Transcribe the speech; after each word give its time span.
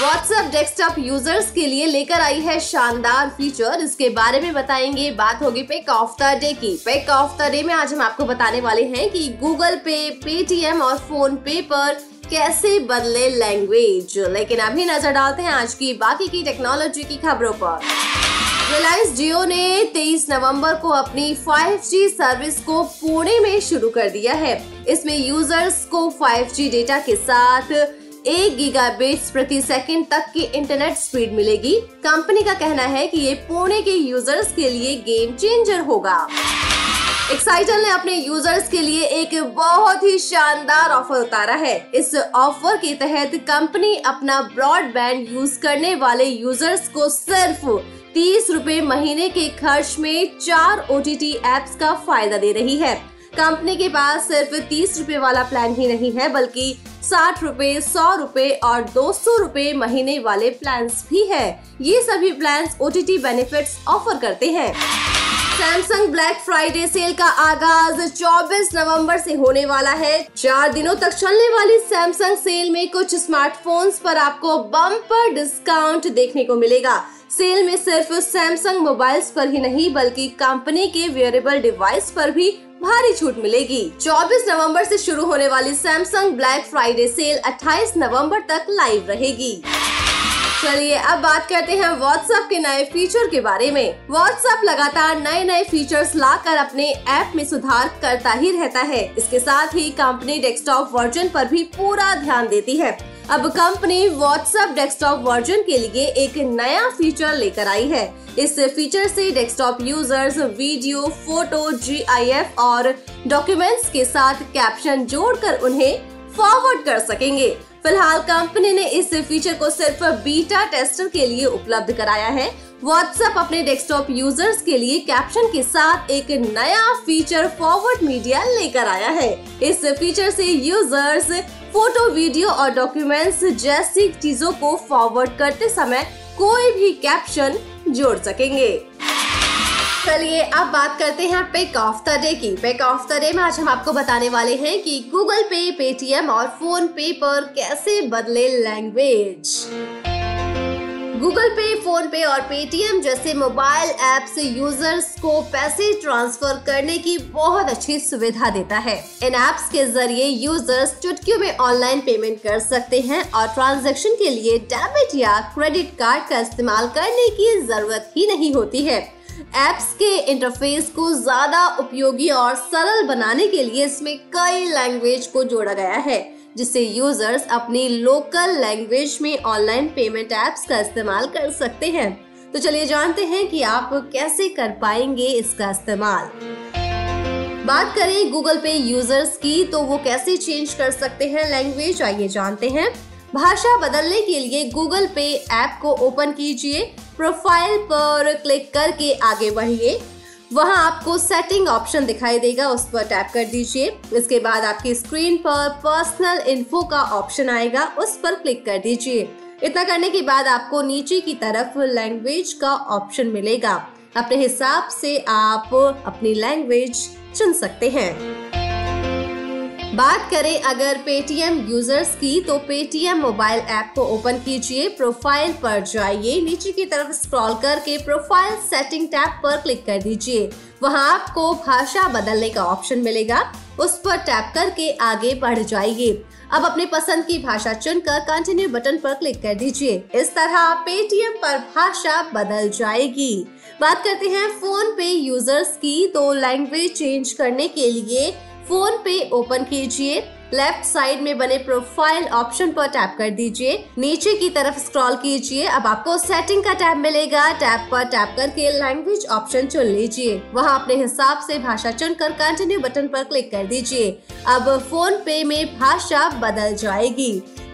WhatsApp 0.00 0.50
desktop 0.52 0.98
users 0.98 1.50
के 1.50 1.66
लिए 1.66 1.86
लेकर 1.86 2.20
आई 2.20 2.40
है 2.40 2.58
शानदार 2.60 3.28
फीचर 3.28 3.80
इसके 3.84 4.08
बारे 4.08 4.40
में 4.40 4.52
बताएँगे। 4.54 5.10
बात 5.10 5.42
होगी 5.42 5.62
पिक 5.62 5.88
ऑफ़ 5.88 6.14
द 6.20 6.26
डे 6.40 6.52
की। 6.52 6.70
पिक 6.84 7.10
ऑफ़ 7.10 7.36
द 7.38 7.50
डे 7.52 7.62
में 7.62 7.72
आज 7.74 7.92
हम 7.94 8.02
आपको 8.02 8.24
बताने 8.24 8.60
वाले 8.60 8.84
हैं 8.84 9.08
कि 9.10 9.28
गूगल 9.40 9.76
पे 9.76 9.98
पेटीएम 10.24 10.82
और 10.82 10.98
फ़ोन 10.98 11.36
पे 11.36 11.60
पर 11.62 11.94
कैसे 12.30 12.78
बदले 12.80 13.28
लैंग्वेज 13.30 14.18
लेकिन 14.28 14.58
अभी 14.58 14.84
नज़र 14.84 15.12
डालते 15.12 15.42
हैं 15.42 15.52
आज 15.52 15.74
की 15.74 15.92
बाकी 15.96 16.28
की 16.28 16.42
टेक्नोलॉजी 16.44 17.04
की 17.04 17.16
खबरों 17.16 17.52
पर। 17.52 17.80
रिलायंस 18.72 19.12
जियो 19.12 19.44
ने 19.44 19.84
23 19.94 20.30
नवंबर 20.30 20.74
को 20.74 20.88
अपनी 20.94 21.34
5G 21.44 22.08
सर्विस 22.08 22.60
को 22.60 22.82
पुणे 22.82 23.38
में 23.40 23.60
शुरू 23.60 23.88
कर 23.88 24.08
दिया 24.08 24.34
है। 24.34 24.62
इसमें 24.88 25.16
यूज़र्स 25.18 25.84
को 25.84 26.08
5G 26.22 26.70
डेटा 26.70 26.98
के 26.98 27.16
साथ 27.16 27.72
एक 28.28 28.56
गीगाबिट्स 28.56 29.30
प्रति 29.30 29.60
सेकंड 29.62 30.06
तक 30.06 30.24
की 30.32 30.40
इंटरनेट 30.40 30.96
स्पीड 30.96 31.32
मिलेगी। 31.32 31.74
कंपनी 32.04 32.42
का 32.42 32.54
कहना 32.54 32.82
है 32.84 33.06
कि 33.06 33.20
ये 33.20 33.34
पुणे 33.48 33.80
के 33.82 33.90
यूज़र्स 33.90 34.52
के 34.54 34.68
लिए 34.70 34.94
गेम 35.02 35.34
चेंजर 35.36 35.80
होगा। 35.80 36.16
एक्साइटल 37.32 37.82
ने 37.82 37.90
अपने 37.90 38.14
यूज़र्स 38.16 38.68
के 38.68 38.80
लिए 38.80 39.04
एक 39.14 39.34
बहुत 39.56 40.02
ही 40.02 40.18
शानदार 40.18 40.90
ऑफ़र 40.90 41.20
उतारा 41.20 41.54
है। 41.54 41.76
इस 41.94 42.14
ऑफ़र 42.14 42.76
के 42.76 42.94
तहत 42.96 43.34
कंपनी 43.48 43.94
अपना 44.06 44.40
ब्रॉडबैंड 44.54 45.28
यूज़ 45.32 45.58
करने 45.60 45.94
वाले 45.96 46.24
यूज़र्स 46.24 46.88
को 46.88 47.08
सिर्फ़ 47.08 47.66
तीस 48.14 48.50
रूपए 48.50 48.80
महीने 48.82 49.28
के 49.28 49.48
खर्च 49.56 49.96
में 49.98 50.38
चार 50.38 50.86
ओ 50.90 51.00
टी 51.00 51.32
एप्स 51.32 51.76
का 51.76 51.94
फ़ायदा 52.06 52.38
दे 52.38 52.52
रही 52.52 52.76
है। 52.76 52.96
कंपनी 53.38 53.76
के 53.76 53.88
पास 53.88 54.26
सिर्फ़ 54.28 54.54
तीस 54.68 54.98
रूपए 54.98 55.18
वाला 55.18 55.42
प्लान 55.42 55.74
ही 55.74 55.86
नहीं 55.88 56.10
है, 56.12 56.28
बल्कि 56.28 56.78
साठ 57.02 57.42
रूपए, 57.44 57.80
सौ 57.80 58.14
रूपए 58.16 58.48
और 58.64 58.82
दो 58.94 59.12
सौ 59.12 59.36
रूपए 59.36 59.72
महीने 59.72 60.18
वाले 60.18 60.50
प्लान 60.50 60.88
भी 61.10 61.24
है। 61.24 61.46
ये 61.80 62.02
सभी 62.02 62.32
plan 62.32 62.68
O 62.80 62.88
T 62.88 63.18
benefit 63.18 63.88
offer 63.88 64.18
करते 64.18 64.50
हैं। 64.50 64.72
सैमसंग 65.58 66.08
ब्लैक 66.08 66.36
फ्राइडे 66.36 66.86
सेल 66.86 67.12
का 67.12 67.24
आगाज़ 67.24 68.06
24 68.08 68.74
नवंबर 68.74 69.18
से 69.18 69.34
होने 69.34 69.64
वाला 69.66 69.92
है। 69.92 70.28
चार 70.36 70.72
दिनों 70.72 70.94
तक 70.94 71.14
चलने 71.14 71.48
वाली 71.48 71.78
सैमसंग 71.78 72.36
सेल 72.36 72.70
में 72.70 72.90
कुछ 72.90 73.14
स्मार्टफोन्स 73.14 73.98
पर 73.98 74.16
आपको 74.16 74.58
बम्पर 74.68 75.34
डिस्काउंट 75.34 76.06
देखने 76.12 76.44
को 76.44 76.56
मिलेगा। 76.56 77.02
सेल 77.30 77.66
में 77.66 77.76
सिर्फ़ 77.76 78.12
सैमसंग 78.20 78.82
मोबाइल्स 78.82 79.30
पर 79.30 79.48
ही 79.48 79.60
नहीं, 79.60 79.92
बल्कि 79.94 80.28
कंपनी 80.38 80.86
के 80.86 81.08
वेयरेबल 81.08 81.60
डिवाइस 81.60 82.10
पर 82.10 82.30
भी 82.30 82.56
भारी 82.82 83.12
छूट 83.14 83.38
मिलेगी। 83.38 83.80
24 84.00 84.44
नवंबर 84.48 84.84
से 84.84 84.98
शुरू 84.98 85.24
होने 85.24 85.46
वाली 85.48 85.74
सैमसंग 85.74 86.32
ब्लैक 86.32 86.64
फ्राइडे 86.64 87.06
सेल 87.08 87.38
28 87.38 87.96
नवंबर 87.96 88.40
तक 88.40 88.66
लाइव 88.70 89.06
रहेगी। 89.08 89.62
चलिए 90.62 90.94
अब 90.94 91.18
बात 91.18 91.48
करते 91.48 91.72
हैं 91.72 91.88
व्हाट्सएप 91.98 92.46
के 92.50 92.58
नए 92.58 92.84
फीचर 92.84 93.26
के 93.26 93.40
बारे 93.40 93.70
में। 93.70 94.06
व्हाट्सएप 94.10 94.64
लगातार 94.64 95.20
नए 95.20 95.44
नए 95.44 95.64
फीचर्स 95.64 96.14
लाकर 96.16 96.56
अपने 96.56 96.90
ऐप 97.08 97.32
में 97.36 97.44
सुधार 97.44 97.88
करता 98.02 98.32
ही 98.32 98.50
रहता 98.50 98.80
है। 98.80 99.04
इसके 99.18 99.38
साथ 99.38 99.74
ही 99.74 99.90
कंपनी 99.90 100.38
डेस्कटॉप 100.38 100.90
वर्जन 100.92 101.28
पर 101.28 101.44
भी 101.44 101.62
पूरा 101.76 102.14
ध्यान 102.14 102.48
देती 102.48 102.76
है। 102.76 102.96
अब 103.30 103.46
कंपनी 103.48 104.08
व्हाट्सएप 104.08 104.68
डेस्कटॉप 104.74 105.18
वर्जन 105.22 105.62
के 105.62 105.78
लिए 105.78 106.04
एक 106.18 106.36
नया 106.50 106.88
फीचर 106.88 107.34
लेकर 107.36 107.66
आई 107.68 107.88
है। 107.88 108.04
इस 108.38 108.58
फीचर 108.76 109.08
से 109.08 109.30
desktop 109.30 109.78
users 109.82 110.38
video 110.58 111.06
photo 111.26 111.70
GIF 111.72 112.58
और 112.58 112.88
डॉक्यूमेंट्स 113.26 113.90
के 113.90 114.04
साथ 114.04 114.40
कैप्शन 114.52 115.04
जोड़कर 115.06 115.58
उन्हें 115.60 115.98
फॉरवर्ड 116.36 116.84
कर 116.84 116.98
सकेंगे। 117.00 117.50
फ़िलहाल 117.82 118.18
कंपनी 118.22 118.72
ने 118.72 118.86
इस 118.90 119.14
फीचर 119.18 119.54
को 119.54 119.70
सिर्फ़ 119.70 120.04
बीटा 120.24 120.64
टेस्टर 120.70 121.08
के 121.08 121.26
लिए 121.26 121.44
उपलब्ध 121.46 121.92
कराया 121.92 122.28
है। 122.30 122.50
व्हाट्सएप 122.84 123.38
अपने 123.38 123.62
डेस्कटॉप 123.62 124.06
यूज़र्स 124.10 124.60
के 124.62 124.78
लिए 124.78 124.98
कैप्शन 125.02 125.52
के 125.52 125.62
साथ 125.64 126.10
एक 126.10 126.30
नया 126.42 126.92
फीचर 126.96 127.46
फॉरवर्ड 127.58 128.02
मीडिया 128.02 128.42
लेकर 128.44 128.88
आया 128.88 129.08
है। 129.10 129.30
इस 129.62 129.84
फीचर 129.98 130.30
से 130.30 130.44
यूज़र्स 130.44 131.30
फ़ोटो, 131.72 132.08
वीडियो 132.10 132.48
और 132.48 132.70
डॉक्यूमेंट्स 132.70 133.44
जैसी 133.62 134.08
चीज़ों 134.12 134.52
को 134.52 134.74
फॉरवर्ड 134.88 135.30
करते 135.38 135.68
समय 135.68 136.02
कोई 136.38 136.70
भी 136.72 136.90
कैप्शन 137.02 137.58
जोड़ 137.88 138.16
सकेंगे। 138.18 138.68
चलिए, 140.06 140.40
अब 140.40 140.66
बात 140.66 140.98
करते 140.98 141.26
हैं 141.28 141.42
पिक 141.52 141.76
ऑफ़ 141.76 142.02
द 142.06 142.18
डे 142.20 142.32
की। 142.34 142.54
पिक 142.56 142.80
ऑफ़ 142.80 143.08
द 143.08 143.20
डे 143.20 143.32
में 143.32 143.42
आज 143.42 143.58
हम 143.60 143.68
आपको 143.68 143.92
बताने 143.92 144.28
वाले 144.28 144.54
हैं 144.56 144.82
कि 144.82 144.98
गूगल 145.12 145.42
पे 145.42 145.70
पेटीएम 145.70 146.30
और 146.30 146.46
फ़ोन 146.60 146.86
पे 146.88 147.12
पर 147.12 147.52
कैसे 147.56 148.00
बदले 148.08 148.48
लैंग्वेज 148.58 149.56
गूगल 151.18 151.48
पे 151.50 151.74
फ़ोन 151.82 152.06
पे 152.08 152.22
और 152.24 152.40
पेटीएम 152.48 153.00
जैसे 153.02 153.32
मोबाइल 153.34 153.88
ऐप 154.06 154.26
से 154.34 154.42
यूज़र्स 154.42 155.06
को 155.20 155.40
पैसे 155.52 155.92
ट्रांसफ़र 156.02 156.62
करने 156.66 156.98
की 156.98 157.16
बहुत 157.32 157.68
अच्छी 157.68 157.98
सुविधा 158.00 158.50
देता 158.50 158.78
है। 158.78 158.94
इन 159.22 159.34
एप्स 159.36 159.68
के 159.70 159.84
ज़रिए 159.86 160.26
यूज़र्स 160.26 160.94
चुटकियों 161.02 161.38
में 161.38 161.56
ऑनलाइन 161.58 162.00
पेमेंट 162.00 162.38
कर 162.42 162.58
सकते 162.60 163.00
हैं 163.00 163.22
और 163.32 163.48
ट्रांजैक्शन 163.54 164.14
के 164.18 164.30
लिए 164.30 164.58
डेबिट 164.70 165.14
या 165.14 165.38
क्रेडिट 165.54 165.90
कार्ड 165.98 166.28
का 166.30 166.40
इस्तेमाल 166.40 166.88
करने 166.94 167.28
की 167.36 167.60
ज़रूरत 167.62 168.12
ही 168.16 168.26
नहीं 168.26 168.54
होती 168.54 168.84
है। 168.84 169.00
एप्स 169.58 169.92
के 169.94 170.16
इंटरफेस 170.30 170.92
को 170.96 171.12
ज़्यादा 171.14 171.66
उपयोगी 171.80 172.28
और 172.36 172.54
सरल 172.56 173.06
बनाने 173.08 173.46
के 173.48 173.62
लिए 173.64 173.84
इसमें 173.84 174.16
कई 174.34 174.64
लैंग्वेज 174.68 175.26
को 175.26 175.44
जोड़ा 175.46 175.72
गया 175.74 175.98
है। 176.06 176.20
जिससे 176.58 176.80
यूज़र्स 176.80 177.46
अपनी 177.50 177.88
लोकल 177.88 178.50
लैंग्वेज 178.60 179.18
में 179.22 179.38
ऑनलाइन 179.38 179.86
पेमेंट 179.88 180.32
एप्स 180.32 180.64
का 180.66 180.78
इस्तेमाल 180.80 181.26
कर 181.26 181.50
सकते 181.50 181.86
हैं। 181.86 182.10
तो 182.52 182.58
चलिए 182.58 182.86
जानते 182.86 183.24
हैं 183.24 183.46
कि 183.48 183.62
आप 183.64 183.90
कैसे 184.12 184.48
कर 184.48 184.70
पाएँगे 184.80 185.26
इसका 185.34 185.70
इस्तेमाल। 185.70 186.30
बात 187.66 187.94
करें 187.96 188.30
गूगल 188.32 188.56
पे 188.56 188.72
यूज़र्स 188.72 189.36
की 189.36 189.64
तो 189.64 189.82
वो 189.82 189.98
कैसे 190.04 190.36
चेंज 190.36 190.74
कर 190.74 190.90
सकते 190.90 191.28
हैं 191.28 191.48
लैंग्वेज 191.50 192.02
आइए 192.02 192.28
जानते 192.28 192.68
हैं। 192.68 192.88
भाषा 193.34 193.76
बदलने 193.78 194.20
के 194.20 194.38
लिए 194.40 194.68
गूगल 194.70 195.06
पे 195.14 195.32
ऐप 195.54 195.78
को 195.82 195.92
ओपन 196.06 196.32
कीजिए। 196.32 196.82
प्रोफ़ाइल 197.16 197.78
पर 197.84 198.34
क्लिक 198.34 198.72
करके 198.74 199.12
आगे 199.24 199.50
बढ़िए। 199.50 199.98
वहाँ 200.52 200.76
आपको 200.76 201.18
सेटिंग 201.18 201.68
ऑप्शन 201.68 202.06
दिखाई 202.06 202.38
देगा, 202.38 202.68
उस 202.68 202.84
पर 202.84 203.04
टैप 203.04 203.30
कर 203.34 203.44
दीजिए। 203.44 203.98
इसके 204.12 204.38
बाद 204.38 204.64
आपकी 204.64 204.94
स्क्रीन 204.94 205.36
पर 205.36 205.68
पर्सनल 205.68 206.38
इन्फो 206.38 206.82
का 206.82 207.02
ऑप्शन 207.02 207.48
आएगा, 207.48 207.84
उस 207.98 208.16
पर 208.16 208.34
क्लिक 208.34 208.64
कर 208.66 208.78
दीजिए। 208.78 209.28
इतना 209.62 209.84
करने 209.84 210.10
के 210.10 210.22
बाद 210.22 210.46
आपको 210.46 210.82
नीचे 210.82 211.20
की 211.20 211.34
तरफ़ 211.34 211.78
लैंग्वेज 211.78 212.52
का 212.52 212.74
ऑप्शन 212.74 213.26
मिलेगा। 213.26 213.86
अपने 214.16 214.36
हिसाब 214.36 214.88
से 214.88 215.24
आप 215.28 215.74
अपनी 216.06 216.34
लैंग्वेज 216.34 217.08
चुन 217.36 217.52
सकते 217.52 217.88
हैं। 217.88 218.47
बात 219.98 220.28
करें 220.30 220.62
अगर 220.62 220.98
पेटीएम 221.06 221.56
यूज़र्स 221.68 222.14
की 222.16 222.40
तो 222.40 222.56
पेटीएम 222.58 223.20
मोबाइल 223.20 223.60
ऐप 223.60 223.90
को 223.94 224.02
ओपन 224.08 224.36
कीजिए 224.38 224.88
प्रोफ़ाइल 224.88 225.52
पर 225.62 225.80
जाइए, 225.82 226.40
नीचे 226.40 226.72
की 226.72 226.84
तरफ़ 226.84 227.10
स्क्रॉल 227.12 227.54
करके 227.62 227.96
प्रोफ़ाइल 228.04 228.54
सेटिंग 228.66 229.08
टैब 229.08 229.40
पर 229.42 229.56
क्लिक 229.56 229.84
कर 229.86 230.02
दीजिए। 230.02 230.48
वहाँ 230.82 231.02
आपको 231.10 231.52
भाषा 231.56 232.06
बदलने 232.10 232.50
का 232.50 232.64
ऑप्शन 232.66 232.98
मिलेगा। 232.98 233.40
उस 233.80 233.96
पर 233.98 234.16
टैप 234.18 234.52
करके 234.54 234.90
आगे 235.02 235.34
बढ़ 235.36 235.58
जाइए। 235.60 236.10
अब 236.52 236.64
अपने 236.64 236.86
पसंद 236.88 237.24
की 237.24 237.38
भाषा 237.38 237.72
चुनकर 237.74 238.20
कंटिन्यू 238.26 238.68
बटन 238.68 238.98
पर 238.98 239.14
क्लिक 239.14 239.42
कर 239.42 239.54
दीजिए। 239.56 240.02
इस 240.14 240.34
तरह 240.34 240.74
पेटीएम 240.84 241.32
पर 241.42 241.58
भाषा 241.74 242.20
बदल 242.34 242.68
जाएगी। 242.74 243.34
बात 243.80 244.04
करते 244.04 244.28
हैं 244.28 244.48
फ़ोन 244.60 244.94
पे 244.96 245.08
यूज़र्स 245.08 245.76
की 245.76 246.06
तो 246.14 246.32
लैंग्वेज 246.34 246.92
चेंज 246.92 247.32
करने 247.32 247.68
के 247.70 247.90
लिए 247.90 248.30
फ़ोन 248.68 248.96
पे 249.04 249.18
ओपन 249.32 249.62
कीजिए, 249.64 250.18
लेफ़्ट 250.54 250.84
साइड 250.84 251.20
में 251.22 251.38
बने 251.38 251.56
प्रोफ़ाइल 251.58 252.24
ऑप्शन 252.28 252.72
पर 252.72 252.88
टैप 252.88 253.14
कर 253.18 253.30
दीजिए, 253.30 253.76
नीचे 253.98 254.34
की 254.34 254.48
तरफ़ 254.50 254.78
स्क्रॉल 254.78 255.16
कीजिए, 255.16 255.64
अब 255.66 255.86
आपको 255.86 256.16
सेटिंग 256.18 256.62
का 256.64 256.72
टैब 256.74 256.96
मिलेगा 256.96 257.50
टैब 257.54 257.88
पर 257.92 258.04
टैप 258.06 258.34
करके 258.36 258.70
लैंग्वेज 258.72 259.26
ऑप्शन 259.30 259.66
चुन 259.66 259.86
लीजिए। 259.86 260.40
वहाँ 260.54 260.78
अपने 260.80 260.94
हिसाब 260.94 261.40
से 261.40 261.58
भाषा 261.58 261.90
चुनकर 261.92 262.32
कंटिन्यू 262.34 262.80
बटन 262.80 263.08
पर 263.08 263.24
क्लिक 263.24 263.50
कर 263.50 263.66
दीजिए। 263.66 264.10
अब 264.46 264.68
फ़ोन 264.90 265.16
पे 265.16 265.42
में 265.44 265.78
भाषा 265.78 266.28
बदल 266.40 266.74
जाएगी। 266.76 267.32